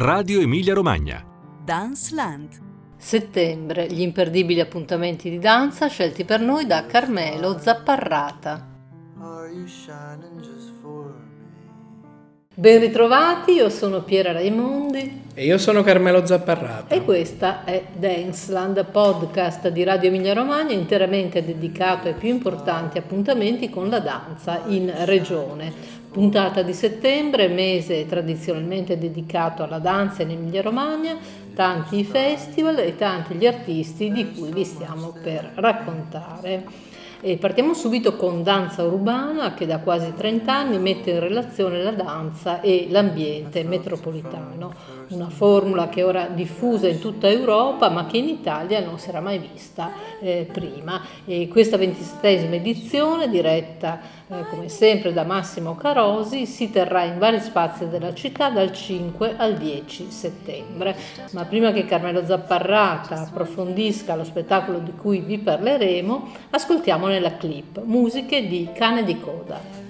[0.00, 1.24] Radio Emilia Romagna.
[1.64, 2.50] Dance Land.
[2.96, 8.64] Settembre, gli imperdibili appuntamenti di danza scelti per noi da Carmelo Zapparrata.
[12.54, 15.22] Ben ritrovati, io sono Piera Raimondi.
[15.34, 16.94] E io sono Carmelo Zapparrata.
[16.94, 23.68] E questa è Danceland, podcast di Radio Emilia Romagna interamente dedicato ai più importanti appuntamenti
[23.68, 25.97] con la danza in regione.
[26.18, 31.16] Puntata di settembre, mese tradizionalmente dedicato alla danza in Emilia Romagna,
[31.58, 36.86] tanti i festival e tanti gli artisti di cui vi stiamo per raccontare.
[37.20, 41.90] E partiamo subito con Danza Urbana che da quasi 30 anni mette in relazione la
[41.90, 44.72] danza e l'ambiente metropolitano,
[45.08, 49.08] una formula che è ora diffusa in tutta Europa ma che in Italia non si
[49.08, 49.90] era mai vista
[50.20, 51.02] eh, prima.
[51.24, 57.40] E questa ventisettesima edizione, diretta eh, come sempre da Massimo Carosi, si terrà in vari
[57.40, 60.94] spazi della città dal 5 al 10 settembre.
[61.32, 67.82] Ma prima che Carmelo Zapparrata approfondisca lo spettacolo di cui vi parleremo, ascoltiamo nella clip
[67.84, 69.87] musiche di Cane di Coda.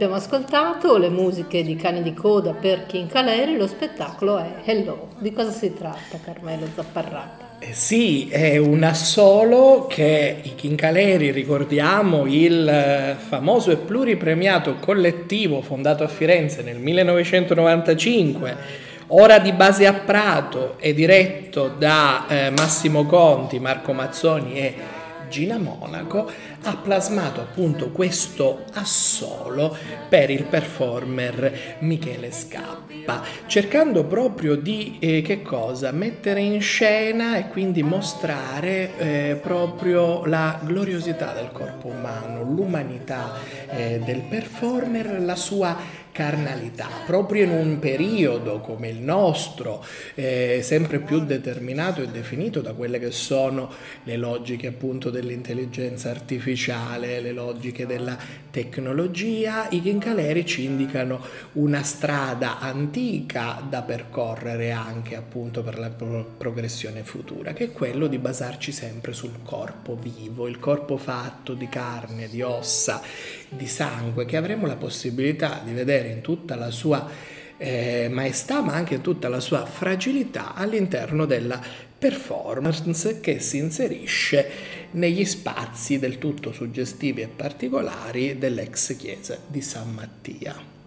[0.00, 5.08] Abbiamo ascoltato le musiche di Cani di Coda per Chincaleri, lo spettacolo è Hello.
[5.18, 7.58] Di cosa si tratta Carmelo Zapparrata?
[7.58, 15.60] Eh sì, è un assolo che i Chincaleri, ricordiamo, il eh, famoso e pluripremiato collettivo
[15.60, 18.56] fondato a Firenze nel 1995,
[19.08, 24.74] ora di base a Prato e diretto da eh, Massimo Conti, Marco Mazzoni e
[25.30, 26.28] Gina Monaco
[26.62, 29.74] ha plasmato appunto questo assolo
[30.08, 35.92] per il performer Michele Scappa, cercando proprio di eh, che cosa?
[35.92, 43.32] Mettere in scena e quindi mostrare eh, proprio la gloriosità del corpo umano, l'umanità
[43.70, 45.76] eh, del performer, la sua
[46.20, 49.82] carnalità, proprio in un periodo come il nostro,
[50.14, 53.72] eh, sempre più determinato e definito da quelle che sono
[54.04, 58.18] le logiche appunto dell'intelligenza artificiale, le logiche della
[58.50, 66.34] tecnologia, i Chincaleri ci indicano una strada antica da percorrere anche appunto per la pro-
[66.36, 71.68] progressione futura, che è quello di basarci sempre sul corpo vivo, il corpo fatto di
[71.70, 73.00] carne, di ossa,
[73.48, 77.08] di sangue, che avremo la possibilità di vedere in tutta la sua
[77.56, 81.60] eh, maestà, ma anche in tutta la sua fragilità all'interno della
[81.98, 84.50] performance che si inserisce
[84.92, 90.78] negli spazi del tutto suggestivi e particolari dell'ex chiesa di San Mattia.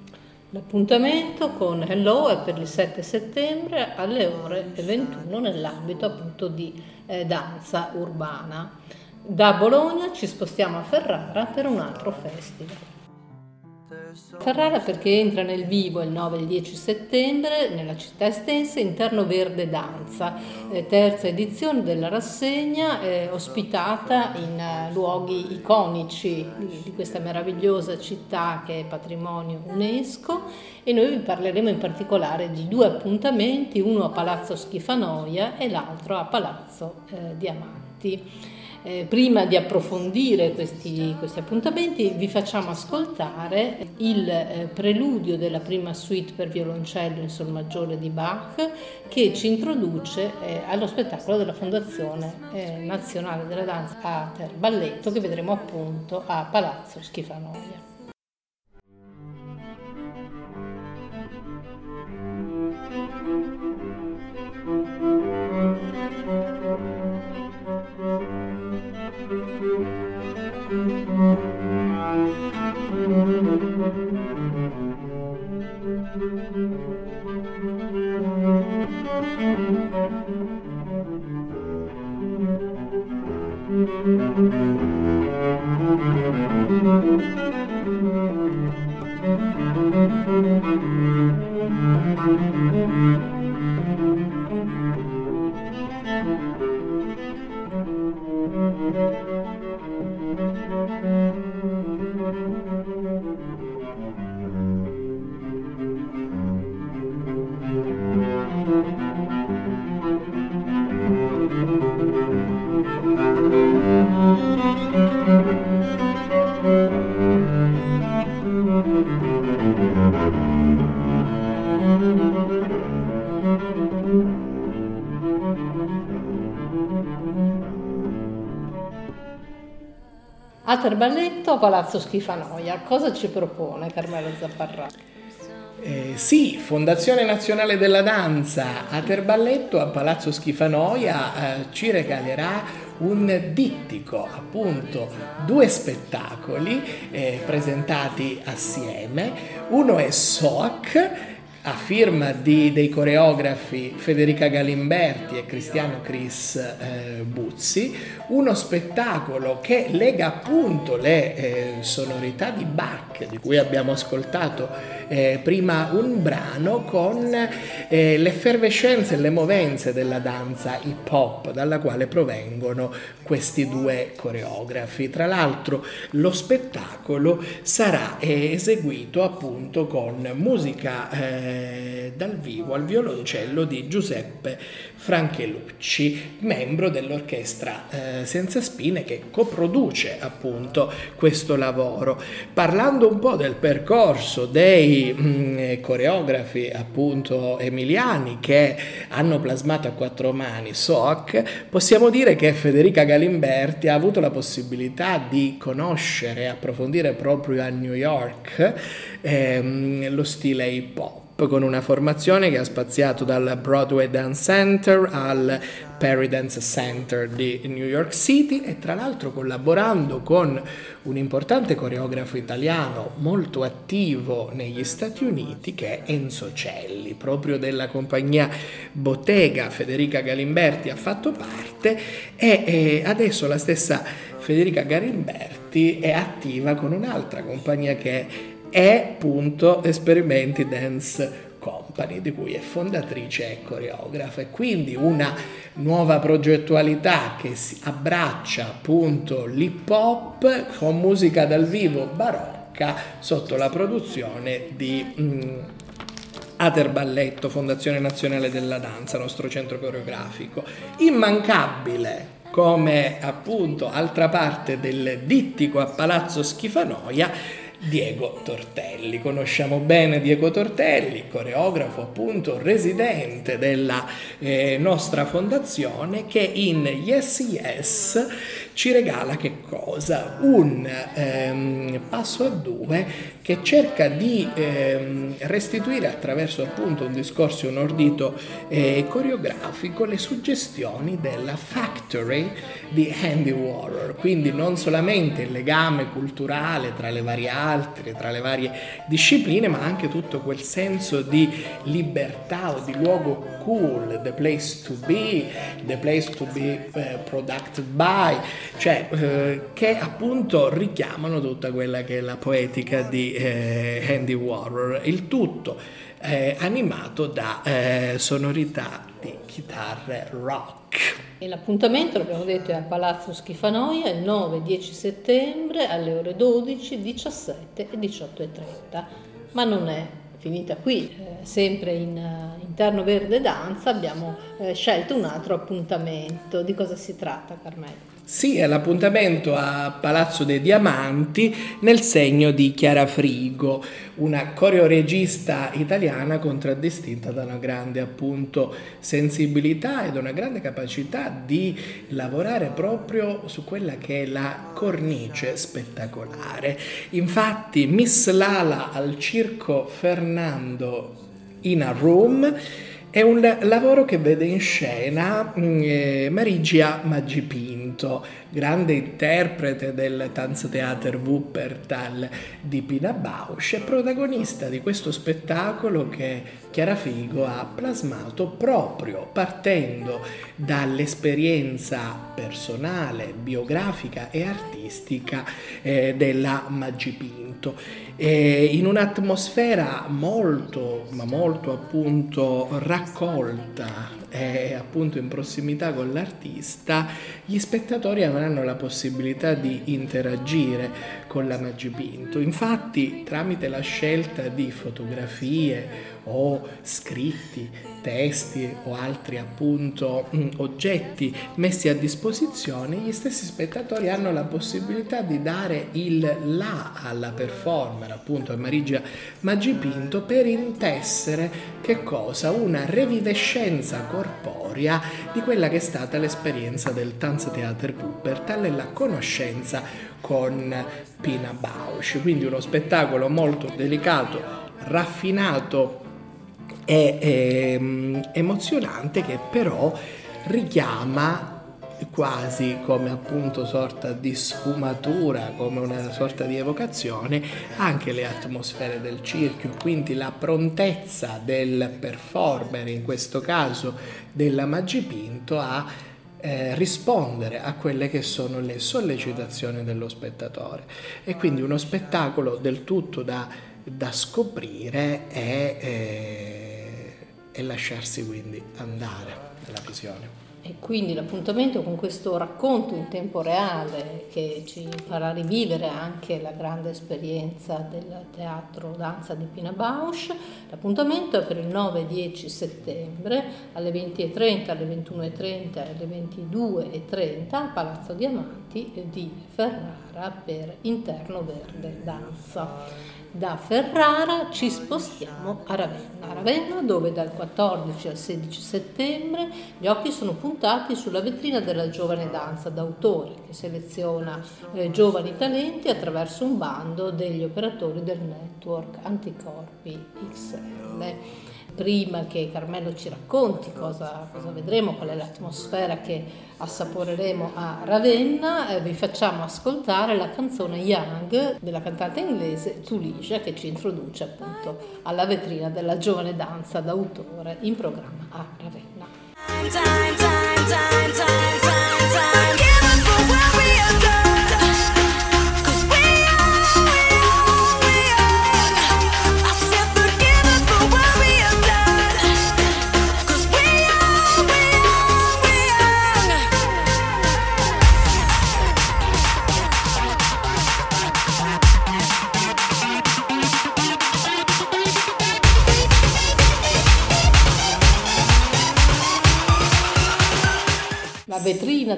[0.50, 6.74] L'appuntamento con Hello è per il 7 settembre alle ore 21 nell'ambito appunto di
[7.06, 8.80] eh, danza urbana.
[9.26, 12.93] Da Bologna ci spostiamo a Ferrara per un altro festival.
[14.40, 19.26] Ferrara perché entra nel vivo il 9 e il 10 settembre nella città estense Interno
[19.26, 20.36] Verde Danza,
[20.72, 27.98] eh, terza edizione della rassegna eh, ospitata in eh, luoghi iconici di, di, questa meravigliosa
[27.98, 30.42] città che è patrimonio UNESCO
[30.84, 36.18] e noi vi parleremo in particolare di due appuntamenti, uno a Palazzo Schifanoia e l'altro
[36.18, 38.53] a Palazzo eh, Diamanti.
[38.86, 45.94] Eh, prima di approfondire questi, questi, appuntamenti vi facciamo ascoltare il eh, preludio della prima
[45.94, 48.72] suite per violoncello in sol maggiore di Bach
[49.08, 55.22] che ci introduce eh, allo spettacolo della Fondazione eh, Nazionale della Danza Ater Balletto che
[55.22, 57.93] vedremo appunto a Palazzo Schifanoia.
[92.64, 93.43] Thank
[130.66, 130.78] A
[131.60, 134.88] Palazzo Schifanoia, cosa ci propone Carmelo Zapparrà?
[135.82, 142.64] Eh, sì, Fondazione Nazionale della Danza Aterballetto a Palazzo Schifanoia eh, ci regalerà
[143.00, 145.10] un dittico, appunto
[145.46, 146.82] due spettacoli
[147.12, 149.34] eh, presentati assieme.
[149.68, 151.33] Uno è SOAC
[151.66, 157.96] a firma di, dei coreografi Federica Galimberti e Cristiano Chris eh, Buzzi,
[158.28, 164.68] uno spettacolo che lega appunto le eh, sonorità di Bach, di cui abbiamo ascoltato
[165.08, 167.34] eh, prima un brano, con
[167.90, 172.92] eh, l'effervescenza e le movenze della danza hip hop, dalla quale provengono
[173.24, 175.10] questi due coreografi.
[175.10, 183.64] Tra l'altro lo spettacolo sarà eh, eseguito appunto con musica eh, dal vivo al violoncello
[183.64, 184.58] di Giuseppe
[184.96, 192.22] Franchelucci, membro dell'orchestra eh, Senza Spine che coproduce appunto questo lavoro.
[192.54, 198.76] Parlando un po' del percorso dei mm, coreografi appunto emiliani che
[199.10, 205.22] hanno plasmato a quattro mani SOC, possiamo dire che Federica Galimberti ha avuto la possibilità
[205.30, 208.74] di conoscere e approfondire proprio a New York
[209.22, 215.10] ehm, lo stile hip hop con una formazione che ha spaziato dal Broadway Dance Center
[215.12, 215.60] al
[215.98, 220.62] Perry Dance Center di New York City e tra l'altro collaborando con
[221.04, 227.88] un importante coreografo italiano molto attivo negli Stati Uniti che è Enzo Celli, proprio della
[227.88, 228.50] compagnia
[228.92, 229.70] Bottega.
[229.70, 231.98] Federica Galimberti ha fatto parte
[232.36, 234.04] e adesso la stessa
[234.38, 238.28] Federica Galimberti è attiva con un'altra compagnia che è
[238.74, 245.32] è appunto Esperimenti Dance Company, di cui è fondatrice e coreografa, e quindi una
[245.74, 254.70] nuova progettualità che abbraccia appunto l'hip hop con musica dal vivo barocca sotto la produzione
[254.76, 255.60] di mm,
[256.56, 260.64] Ater Balletto, Fondazione Nazionale della Danza, nostro centro coreografico.
[260.98, 269.20] Immancabile come appunto altra parte del dittico a Palazzo Schifanoia Diego Tortelli.
[269.20, 274.06] Conosciamo bene Diego Tortelli, coreografo appunto residente della
[274.40, 278.28] eh, nostra fondazione che in Yes Yes
[278.74, 280.38] ci regala che cosa?
[280.42, 287.78] Un ehm, passo a due che cerca di ehm, restituire attraverso appunto un discorso, un
[287.78, 288.34] ordito
[288.70, 292.50] eh, coreografico le suggestioni della factory
[292.90, 298.40] di Andy Warhol, quindi non solamente il legame culturale tra le varie altre, tra le
[298.40, 298.72] varie
[299.08, 301.50] discipline, ma anche tutto quel senso di
[301.84, 305.50] libertà o di luogo cool, the place to be,
[305.86, 308.36] the place to be uh, produced by,
[308.78, 315.02] cioè eh, che appunto richiamano tutta quella che è la poetica di eh, Andy Warhol,
[315.04, 315.78] il tutto
[316.24, 321.22] eh, animato da eh, sonorità di chitarre rock.
[321.38, 327.90] E l'appuntamento, l'abbiamo detto, è a Palazzo Schifanoia il 9-10 settembre alle ore 12, 17
[327.90, 329.04] e 18.30,
[329.52, 335.16] ma non è finita qui, eh, sempre in uh, interno verde danza abbiamo eh, scelto
[335.16, 336.62] un altro appuntamento.
[336.64, 338.13] Di cosa si tratta, Carmelo?
[338.26, 343.84] Sì, è l'appuntamento a Palazzo dei Diamanti nel segno di Chiara Frigo,
[344.16, 351.78] una coreoregista italiana contraddistinta da una grande appunto sensibilità e da una grande capacità di
[352.10, 356.80] lavorare proprio su quella che è la cornice spettacolare.
[357.10, 361.16] Infatti Miss Lala al Circo Fernando
[361.64, 362.56] in a Room
[363.10, 370.32] è un lavoro che vede in scena mm, eh, Marigia Maggipinto Pinto, grande interprete del
[370.34, 372.28] Tanztheater Wuppertal
[372.60, 380.22] di Pina Bausch, è protagonista di questo spettacolo che Chiara Figo ha plasmato proprio partendo
[380.56, 385.46] dall'esperienza personale, biografica e artistica
[385.84, 387.76] eh, della Maggi Pinto.
[388.16, 397.08] Eh, in un'atmosfera molto, ma molto appunto raccolta e appunto in prossimità con l'artista,
[397.46, 400.90] gli spettatori avranno la possibilità di interagire
[401.28, 402.40] con la Maggi Pinto.
[402.40, 407.70] Infatti, tramite la scelta di fotografie o scritti,
[408.02, 415.22] testi o altri appunto mm, oggetti messi a disposizione, gli stessi spettatori hanno la possibilità
[415.22, 419.02] di dare il là alla performer, appunto a Marigia
[419.42, 421.50] Magipinto, per intessere
[421.82, 422.52] che cosa?
[422.52, 425.02] Una revivescenza corporea
[425.34, 429.84] di quella che è stata l'esperienza del Tanztheater Wuppertal e la conoscenza
[430.22, 430.74] con
[431.20, 434.42] Pina Bausch, quindi uno spettacolo molto delicato,
[434.86, 436.03] raffinato
[436.86, 439.98] è, è ehm, emozionante che però
[440.46, 441.54] richiama
[442.12, 447.42] quasi come appunto sorta di sfumatura, come una sorta di evocazione,
[447.78, 453.96] anche le atmosfere del circo, quindi la prontezza del performer, in questo caso
[454.32, 455.86] della Magipinto, a
[456.40, 460.84] eh, rispondere a quelle che sono le sollecitazioni dello spettatore.
[461.24, 463.48] E quindi uno spettacolo del tutto da,
[463.84, 465.78] da scoprire è...
[465.80, 466.63] Eh,
[467.54, 470.42] e lasciarsi quindi andare nella visione.
[470.66, 476.52] E quindi l'appuntamento con questo racconto in tempo reale che ci farà rivivere anche la
[476.52, 480.34] grande esperienza del teatro danza di Pina Bausch,
[480.70, 483.44] l'appuntamento è per il 9-10 settembre
[483.74, 492.00] alle 20.30, alle 21.30 e alle 22.30 al Palazzo Diamanti di Ferrara per Interno Verde
[492.04, 493.23] Danza.
[493.36, 499.50] Da Ferrara ci spostiamo a Ravenna, a Ravenna dove dal 14 al 16 settembre
[499.80, 504.40] gli occhi sono puntati sulla vetrina della giovane danza d'autore che seleziona
[504.76, 511.16] eh, giovani talenti attraverso un bando degli operatori del network Anticorpi XL
[511.76, 518.70] prima che Carmelo ci racconti cosa, cosa, vedremo, qual è l'atmosfera che assaporeremo a Ravenna,
[518.70, 525.00] eh, vi facciamo ascoltare la canzone Young della cantante inglese Tulisha che ci introduce appunto
[525.04, 529.06] alla vetrina della giovane danza d'autore in programma a Ravenna.
[529.46, 531.73] Time, time, time,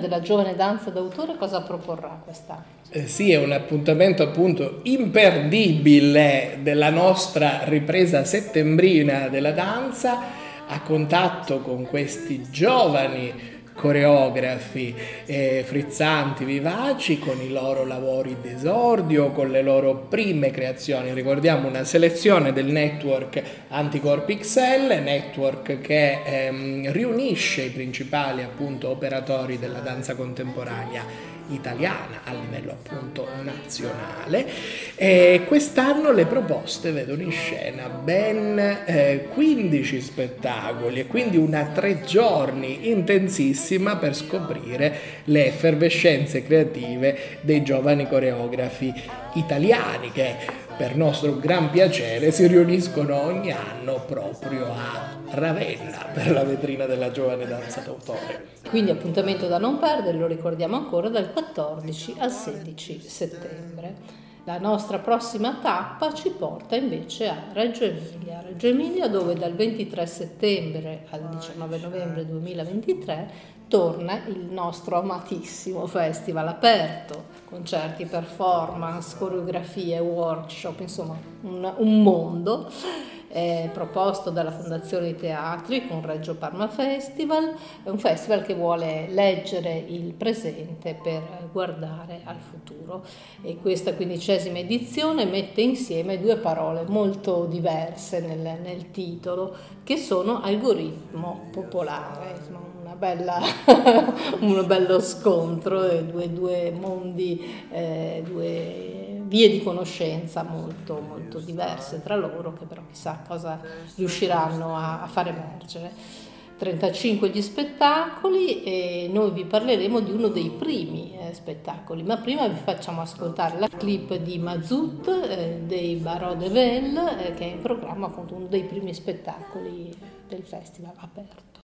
[0.08, 2.64] della giovane danza d'autore cosa proporrà quest'anno?
[2.90, 11.60] Eh sì, è un appuntamento appunto imperdibile della nostra ripresa settembrina della danza a contatto
[11.60, 19.96] con questi giovani coreografi eh, frizzanti, vivaci, con i loro lavori d'esordio, con le loro
[20.08, 21.14] prime creazioni.
[21.14, 29.60] Ricordiamo una selezione del network Anticorp XL, network che ehm, riunisce i principali appunto operatori
[29.60, 34.46] della danza contemporanea italiana a livello appunto nazionale
[34.96, 42.02] e quest'anno le proposte vedono in scena ben eh, 15 spettacoli e quindi una tre
[42.02, 48.94] giorni intensissima per scoprire le effervescenze creative dei giovani coreografi
[49.34, 56.44] italiani che per nostro gran piacere si riuniscono ogni anno proprio a Ravenna per la
[56.44, 58.54] vetrina della giovane danza d'autore.
[58.70, 64.24] Quindi appuntamento da non perdere, lo ricordiamo ancora, dal 14 al 16 settembre.
[64.44, 70.06] La nostra prossima tappa ci porta invece a Reggio Emilia, Reggio Emilia dove dal 23
[70.06, 73.32] settembre al 19 novembre 2023
[73.68, 82.70] torna il nostro amatissimo festival aperto, concerti, performance, coreografie, workshop, insomma un, un mondo
[83.36, 87.54] è proposto dalla Fondazione Teatri con Reggio Parma Festival,
[87.84, 93.04] è un festival che vuole leggere il presente per guardare al futuro.
[93.42, 99.54] E questa quindicesima edizione mette insieme due parole molto diverse nel, nel titolo
[99.84, 103.40] che sono algoritmo popolare, insomma, bella,
[104.40, 112.16] un bello scontro, due, due mondi, eh, due vie di conoscenza molto, molto diverse tra
[112.16, 113.60] loro, che però chissà cosa
[113.96, 116.34] riusciranno a, a far emergere.
[116.58, 122.48] 35 gli spettacoli e noi vi parleremo di uno dei primi eh, spettacoli, ma prima
[122.48, 127.52] vi facciamo ascoltare la clip di Mazut eh, dei Barò de Velle, eh, che è
[127.56, 129.94] in programma appunto uno dei primi spettacoli
[130.28, 131.65] del festival aperto.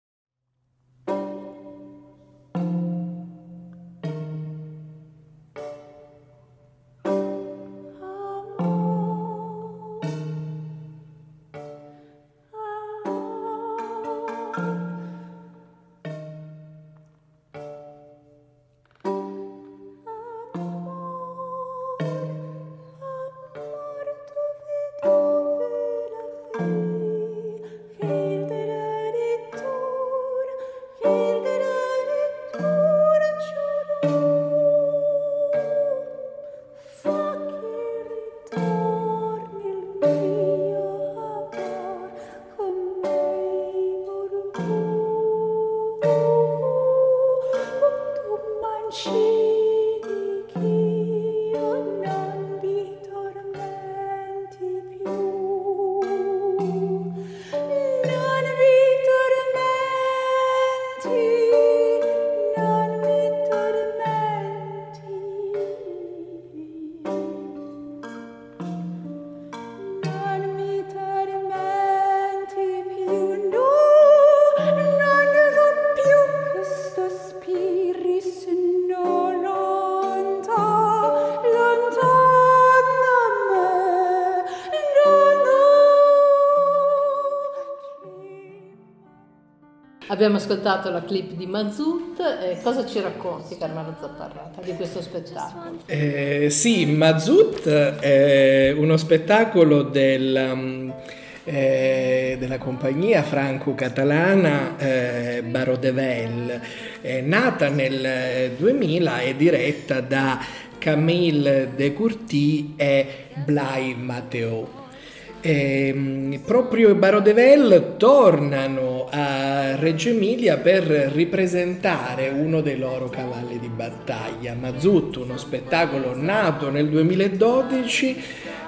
[90.17, 95.77] Abbiamo ascoltato la clip di Mazut, eh, cosa ci racconti Carmelo Zapparrata di questo spettacolo?
[95.86, 100.91] Eh, sì, Mazut è uno spettacolo del, um,
[101.43, 106.62] eh, della compagnia franco-catalana eh, Baro de Vel,
[107.00, 110.43] è nata nel 2000 e diretta da
[110.79, 113.07] Camille de Courty e
[113.45, 114.87] Blay Matteo.
[115.39, 123.60] E, ehm, proprio i Barodevel tornano a Reggio Emilia per ripresentare uno dei loro cavalli
[123.60, 128.23] di battaglia, Mazutto, uno spettacolo nato nel 2012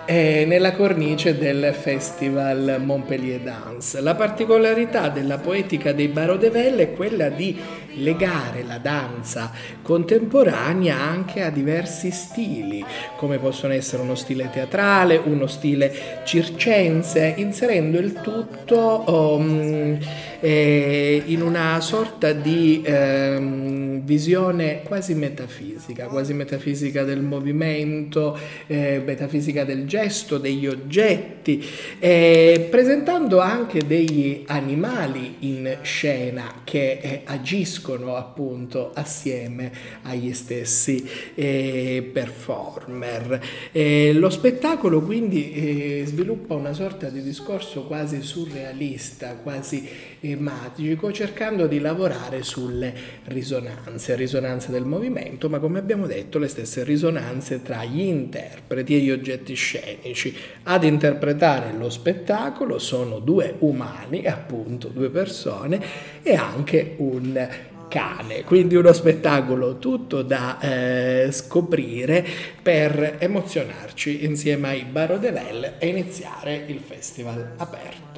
[0.09, 4.01] eh, nella cornice del Festival Montpellier Dance.
[4.01, 7.55] La particolarità della poetica dei Barodevel è quella di
[7.93, 9.51] legare la danza
[9.83, 12.83] contemporanea anche a diversi stili,
[13.17, 19.95] come possono essere uno stile teatrale, uno stile circense, inserendo il tutto um,
[20.39, 29.63] eh, in una sorta di eh, visione quasi metafisica, quasi metafisica del movimento, eh, metafisica
[29.63, 31.63] del gesto, degli oggetti,
[31.99, 39.71] eh, presentando anche degli animali in scena che eh, agiscono appunto assieme
[40.04, 43.41] agli stessi eh, performer.
[44.13, 49.88] lo spettacolo quindi sviluppa una sorta di discorso quasi surrealista, quasi
[50.35, 52.93] magico, cercando di lavorare sulle
[53.25, 58.99] risonanze, risonanze del movimento, ma come abbiamo detto le stesse risonanze tra gli interpreti e
[58.99, 60.35] gli oggetti scenici.
[60.63, 65.81] Ad interpretare lo spettacolo sono due umani, appunto due persone,
[66.21, 67.47] e anche un
[67.89, 72.25] cane, quindi uno spettacolo tutto da eh, scoprire
[72.61, 78.08] per emozionarci insieme ai Baro de Vel e iniziare il festival aperto.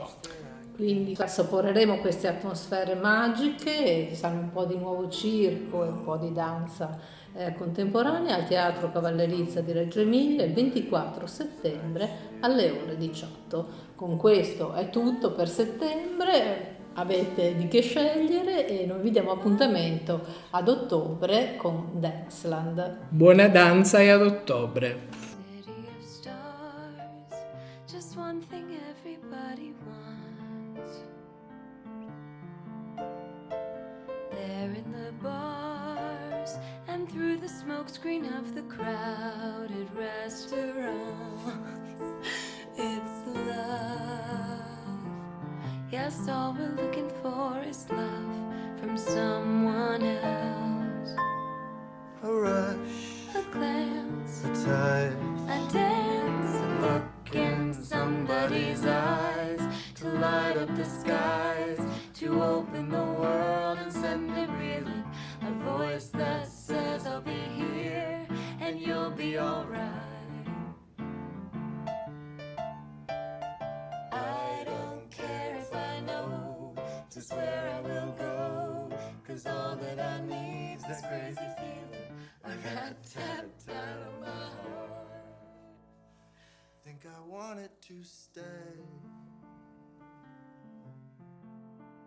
[0.82, 6.18] Quindi assaporeremo queste atmosfere magiche, ci sarà un po' di nuovo circo e un po'
[6.18, 6.98] di danza
[7.36, 13.68] eh, contemporanea al Teatro Cavallerizza di Reggio Emilia il 24 settembre alle ore 18.
[13.94, 20.20] Con questo è tutto per settembre, avete di che scegliere e noi vi diamo appuntamento
[20.50, 23.06] ad ottobre con Danceland.
[23.10, 25.21] Buona danza e ad ottobre!
[38.02, 40.98] screen of the crowded restaurant.
[42.76, 44.66] it's love.
[45.92, 51.10] Yes, all we're looking for is love from someone else.
[52.24, 55.31] A rush, a glance, a time.